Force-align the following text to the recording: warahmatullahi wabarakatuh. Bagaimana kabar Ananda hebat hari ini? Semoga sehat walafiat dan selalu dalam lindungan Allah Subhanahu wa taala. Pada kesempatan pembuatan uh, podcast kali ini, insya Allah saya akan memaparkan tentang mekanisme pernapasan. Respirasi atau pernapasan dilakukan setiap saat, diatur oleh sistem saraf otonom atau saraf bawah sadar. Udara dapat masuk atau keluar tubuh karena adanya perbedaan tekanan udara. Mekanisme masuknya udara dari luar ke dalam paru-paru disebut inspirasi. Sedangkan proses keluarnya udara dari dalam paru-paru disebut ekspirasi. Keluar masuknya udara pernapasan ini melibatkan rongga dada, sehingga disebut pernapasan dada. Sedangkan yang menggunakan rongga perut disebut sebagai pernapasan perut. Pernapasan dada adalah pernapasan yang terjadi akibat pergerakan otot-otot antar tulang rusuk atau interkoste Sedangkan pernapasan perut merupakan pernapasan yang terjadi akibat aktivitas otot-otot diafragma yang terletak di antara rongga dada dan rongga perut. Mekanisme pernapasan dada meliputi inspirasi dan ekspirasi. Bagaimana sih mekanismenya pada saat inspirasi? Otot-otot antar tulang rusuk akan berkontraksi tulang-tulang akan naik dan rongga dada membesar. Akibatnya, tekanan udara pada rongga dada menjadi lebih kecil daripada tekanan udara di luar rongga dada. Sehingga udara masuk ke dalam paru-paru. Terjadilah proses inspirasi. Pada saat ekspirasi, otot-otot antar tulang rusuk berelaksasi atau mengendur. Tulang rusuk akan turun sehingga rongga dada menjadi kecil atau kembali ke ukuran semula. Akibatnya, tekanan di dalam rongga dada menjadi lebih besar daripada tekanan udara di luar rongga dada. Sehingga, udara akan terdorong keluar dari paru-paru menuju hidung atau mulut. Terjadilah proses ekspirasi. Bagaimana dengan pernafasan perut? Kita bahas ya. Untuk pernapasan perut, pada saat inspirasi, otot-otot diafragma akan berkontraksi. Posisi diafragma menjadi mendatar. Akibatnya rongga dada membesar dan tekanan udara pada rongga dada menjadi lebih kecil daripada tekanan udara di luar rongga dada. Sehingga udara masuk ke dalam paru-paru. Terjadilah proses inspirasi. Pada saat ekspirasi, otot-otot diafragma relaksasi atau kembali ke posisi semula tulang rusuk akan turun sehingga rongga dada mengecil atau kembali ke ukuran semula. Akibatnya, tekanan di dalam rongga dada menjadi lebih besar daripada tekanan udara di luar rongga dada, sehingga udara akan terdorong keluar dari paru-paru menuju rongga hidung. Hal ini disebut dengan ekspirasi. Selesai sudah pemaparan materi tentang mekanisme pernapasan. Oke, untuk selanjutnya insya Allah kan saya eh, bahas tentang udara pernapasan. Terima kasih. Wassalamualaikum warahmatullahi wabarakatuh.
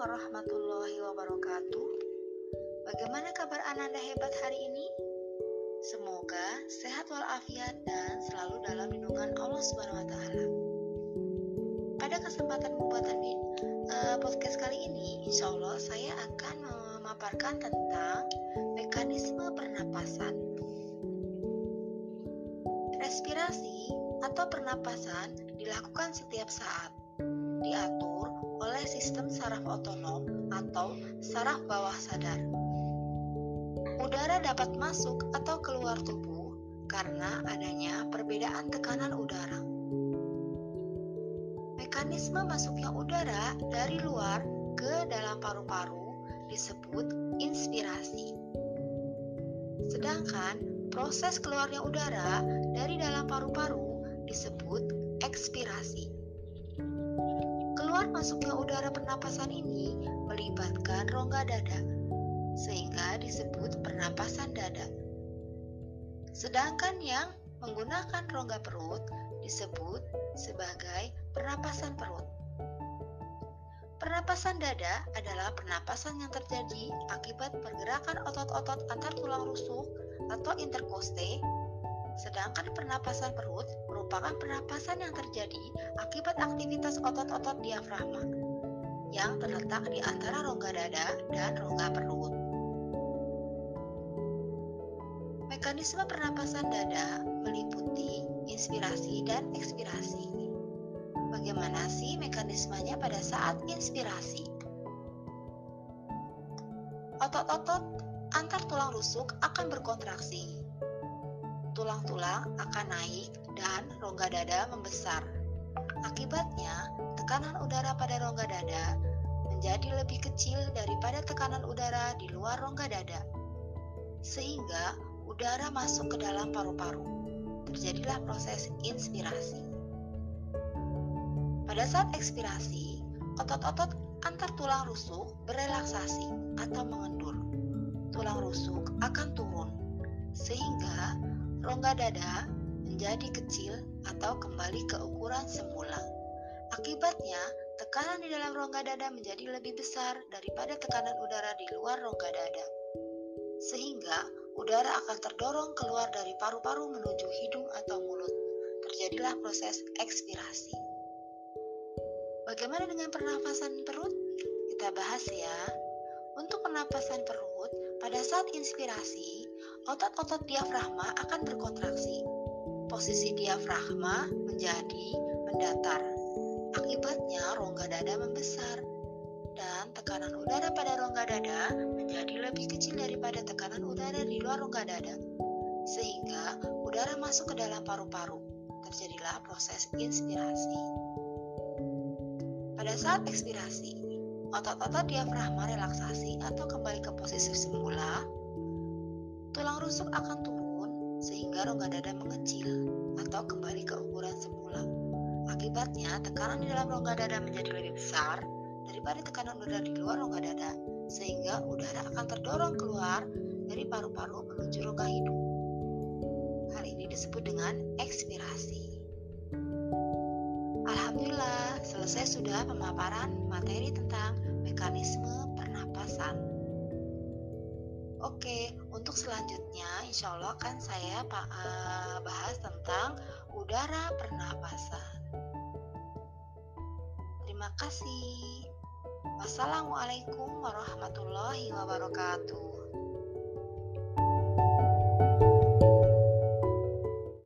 warahmatullahi 0.00 0.96
wabarakatuh. 0.96 1.88
Bagaimana 2.88 3.28
kabar 3.36 3.60
Ananda 3.68 4.00
hebat 4.00 4.32
hari 4.40 4.56
ini? 4.56 4.88
Semoga 5.92 6.64
sehat 6.72 7.12
walafiat 7.12 7.76
dan 7.84 8.16
selalu 8.24 8.64
dalam 8.64 8.88
lindungan 8.96 9.36
Allah 9.36 9.60
Subhanahu 9.60 10.00
wa 10.00 10.08
taala. 10.08 10.46
Pada 12.00 12.16
kesempatan 12.24 12.80
pembuatan 12.80 13.20
uh, 13.92 14.16
podcast 14.24 14.56
kali 14.56 14.80
ini, 14.80 15.28
insya 15.28 15.52
Allah 15.52 15.76
saya 15.76 16.16
akan 16.32 16.56
memaparkan 16.64 17.60
tentang 17.60 18.24
mekanisme 18.80 19.52
pernapasan. 19.52 20.32
Respirasi 23.04 23.92
atau 24.24 24.48
pernapasan 24.48 25.36
dilakukan 25.60 26.16
setiap 26.16 26.48
saat, 26.48 27.01
diatur 27.62 28.28
oleh 28.62 28.84
sistem 28.86 29.30
saraf 29.30 29.62
otonom 29.66 30.50
atau 30.50 30.98
saraf 31.22 31.62
bawah 31.70 31.94
sadar. 31.96 32.38
Udara 34.02 34.42
dapat 34.42 34.74
masuk 34.78 35.30
atau 35.34 35.62
keluar 35.62 35.98
tubuh 36.02 36.54
karena 36.90 37.40
adanya 37.48 38.04
perbedaan 38.12 38.68
tekanan 38.68 39.16
udara. 39.16 39.62
Mekanisme 41.80 42.44
masuknya 42.44 42.92
udara 42.92 43.56
dari 43.72 43.96
luar 44.04 44.44
ke 44.76 45.08
dalam 45.08 45.40
paru-paru 45.40 46.12
disebut 46.52 47.08
inspirasi. 47.40 48.36
Sedangkan 49.88 50.60
proses 50.92 51.40
keluarnya 51.40 51.80
udara 51.80 52.44
dari 52.76 53.00
dalam 53.00 53.24
paru-paru 53.24 54.04
disebut 54.28 54.84
ekspirasi. 55.24 56.11
Keluar 58.02 58.18
masuknya 58.18 58.58
udara 58.58 58.90
pernapasan 58.90 59.54
ini 59.54 59.94
melibatkan 60.26 61.06
rongga 61.14 61.46
dada, 61.46 61.86
sehingga 62.58 63.22
disebut 63.22 63.78
pernapasan 63.78 64.50
dada. 64.58 64.90
Sedangkan 66.34 66.98
yang 66.98 67.30
menggunakan 67.62 68.26
rongga 68.26 68.58
perut 68.66 69.06
disebut 69.46 70.02
sebagai 70.34 71.14
pernapasan 71.30 71.94
perut. 71.94 72.26
Pernapasan 74.02 74.58
dada 74.58 75.06
adalah 75.14 75.54
pernapasan 75.54 76.18
yang 76.18 76.34
terjadi 76.34 76.90
akibat 77.14 77.54
pergerakan 77.62 78.18
otot-otot 78.26 78.82
antar 78.90 79.14
tulang 79.14 79.46
rusuk 79.46 79.86
atau 80.26 80.58
interkoste 80.58 81.38
Sedangkan 82.20 82.68
pernapasan 82.76 83.32
perut 83.32 83.64
merupakan 83.88 84.36
pernapasan 84.36 85.00
yang 85.00 85.12
terjadi 85.16 85.62
akibat 85.96 86.36
aktivitas 86.36 87.00
otot-otot 87.00 87.56
diafragma 87.64 88.24
yang 89.12 89.36
terletak 89.40 89.84
di 89.92 90.00
antara 90.04 90.44
rongga 90.44 90.72
dada 90.72 91.06
dan 91.32 91.56
rongga 91.60 91.88
perut. 91.92 92.32
Mekanisme 95.52 96.04
pernapasan 96.08 96.68
dada 96.72 97.20
meliputi 97.44 98.24
inspirasi 98.48 99.24
dan 99.28 99.52
ekspirasi. 99.52 100.32
Bagaimana 101.32 101.88
sih 101.88 102.16
mekanismenya 102.20 102.96
pada 103.00 103.20
saat 103.20 103.60
inspirasi? 103.68 104.48
Otot-otot 107.20 107.84
antar 108.32 108.64
tulang 108.68 108.96
rusuk 108.96 109.36
akan 109.44 109.68
berkontraksi 109.68 110.61
tulang-tulang 111.72 112.52
akan 112.60 112.86
naik 112.88 113.32
dan 113.56 113.88
rongga 114.00 114.28
dada 114.32 114.68
membesar. 114.72 115.24
Akibatnya, 116.04 116.92
tekanan 117.16 117.56
udara 117.64 117.96
pada 117.96 118.20
rongga 118.20 118.46
dada 118.48 118.84
menjadi 119.48 120.04
lebih 120.04 120.20
kecil 120.20 120.58
daripada 120.76 121.24
tekanan 121.24 121.64
udara 121.64 122.16
di 122.20 122.28
luar 122.32 122.60
rongga 122.60 122.88
dada. 122.92 123.20
Sehingga 124.20 124.96
udara 125.24 125.72
masuk 125.72 126.12
ke 126.12 126.16
dalam 126.20 126.52
paru-paru. 126.52 127.04
Terjadilah 127.72 128.20
proses 128.28 128.68
inspirasi. 128.84 129.72
Pada 131.64 131.84
saat 131.88 132.12
ekspirasi, 132.12 133.00
otot-otot 133.40 133.96
antar 134.28 134.50
tulang 134.60 134.84
rusuk 134.84 135.32
berelaksasi 135.48 136.26
atau 136.60 136.84
mengendur. 136.84 137.32
Tulang 138.12 138.44
rusuk 138.44 138.92
akan 139.00 139.32
turun 139.32 139.72
sehingga 140.32 141.16
rongga 141.62 141.94
dada 141.94 142.50
menjadi 142.82 143.30
kecil 143.30 143.78
atau 144.10 144.34
kembali 144.42 144.82
ke 144.90 144.98
ukuran 144.98 145.46
semula. 145.46 145.98
Akibatnya, 146.74 147.38
tekanan 147.78 148.18
di 148.18 148.28
dalam 148.34 148.50
rongga 148.58 148.82
dada 148.82 149.14
menjadi 149.14 149.54
lebih 149.54 149.78
besar 149.78 150.18
daripada 150.34 150.74
tekanan 150.74 151.14
udara 151.22 151.54
di 151.56 151.66
luar 151.78 152.02
rongga 152.02 152.30
dada. 152.34 152.66
Sehingga, 153.70 154.26
udara 154.58 154.90
akan 155.06 155.18
terdorong 155.22 155.70
keluar 155.78 156.10
dari 156.10 156.34
paru-paru 156.42 156.90
menuju 156.98 157.26
hidung 157.30 157.68
atau 157.84 158.02
mulut. 158.02 158.34
Terjadilah 158.90 159.38
proses 159.38 159.78
ekspirasi. 160.02 160.74
Bagaimana 162.42 162.90
dengan 162.90 163.14
pernafasan 163.14 163.86
perut? 163.86 164.10
Kita 164.74 164.90
bahas 164.90 165.22
ya. 165.30 165.58
Untuk 166.34 166.58
pernapasan 166.66 167.22
perut, 167.22 167.51
pada 168.02 168.18
saat 168.18 168.50
inspirasi, 168.50 169.46
otot-otot 169.86 170.42
diafragma 170.50 171.14
akan 171.22 171.46
berkontraksi. 171.46 172.26
Posisi 172.90 173.30
diafragma 173.38 174.26
menjadi 174.26 175.08
mendatar. 175.46 176.02
Akibatnya 176.82 177.54
rongga 177.62 177.86
dada 177.86 178.18
membesar 178.18 178.82
dan 179.54 179.94
tekanan 179.94 180.34
udara 180.34 180.74
pada 180.74 180.98
rongga 180.98 181.24
dada 181.30 181.60
menjadi 181.94 182.42
lebih 182.42 182.74
kecil 182.74 182.98
daripada 182.98 183.38
tekanan 183.46 183.86
udara 183.86 184.26
di 184.26 184.42
luar 184.42 184.58
rongga 184.58 184.82
dada. 184.82 185.14
Sehingga 185.86 186.58
udara 186.82 187.14
masuk 187.22 187.54
ke 187.54 187.62
dalam 187.62 187.86
paru-paru. 187.86 188.42
Terjadilah 188.82 189.46
proses 189.46 189.86
inspirasi. 189.94 190.82
Pada 192.74 192.98
saat 192.98 193.22
ekspirasi, 193.30 194.11
otot-otot 194.52 195.08
diafragma 195.08 195.64
relaksasi 195.64 196.36
atau 196.44 196.68
kembali 196.68 197.00
ke 197.00 197.10
posisi 197.16 197.56
semula 197.56 198.20
tulang 199.56 199.80
rusuk 199.80 200.12
akan 200.12 200.38
turun 200.44 200.90
sehingga 201.24 201.64
rongga 201.64 201.88
dada 201.88 202.12
mengecil 202.12 202.88
atau 203.16 203.48
kembali 203.48 203.82
ke 203.88 203.96
ukuran 203.96 204.36
semula. 204.36 204.84
Akibatnya, 205.52 206.20
tekanan 206.20 206.64
di 206.64 206.68
dalam 206.68 206.88
rongga 206.88 207.16
dada 207.16 207.38
menjadi 207.40 207.70
lebih 207.72 207.96
besar 207.96 208.44
daripada 208.88 209.24
tekanan 209.24 209.56
udara 209.60 209.80
di 209.84 209.92
luar 209.96 210.20
rongga 210.20 210.40
dada, 210.52 210.70
sehingga 211.08 211.62
udara 211.68 212.08
akan 212.12 212.24
terdorong 212.26 212.74
keluar 212.76 213.24
dari 213.68 213.84
paru-paru 213.88 214.52
menuju 214.52 214.78
rongga 214.84 215.06
hidung. 215.06 215.40
Hal 216.76 216.84
ini 216.88 217.08
disebut 217.08 217.44
dengan 217.44 217.78
ekspirasi. 218.00 218.92
Selesai 222.02 222.42
sudah 222.42 222.66
pemaparan 222.66 223.30
materi 223.46 223.94
tentang 223.94 224.34
mekanisme 224.66 225.54
pernapasan. 225.54 226.34
Oke, 228.18 228.74
untuk 228.90 229.14
selanjutnya 229.14 229.86
insya 230.02 230.34
Allah 230.34 230.58
kan 230.58 230.82
saya 230.82 231.22
eh, 231.22 232.18
bahas 232.26 232.58
tentang 232.58 233.22
udara 233.54 234.18
pernapasan. 234.18 235.14
Terima 237.46 237.70
kasih. 237.78 238.66
Wassalamualaikum 239.38 240.58
warahmatullahi 240.58 241.70
wabarakatuh. 241.70 242.81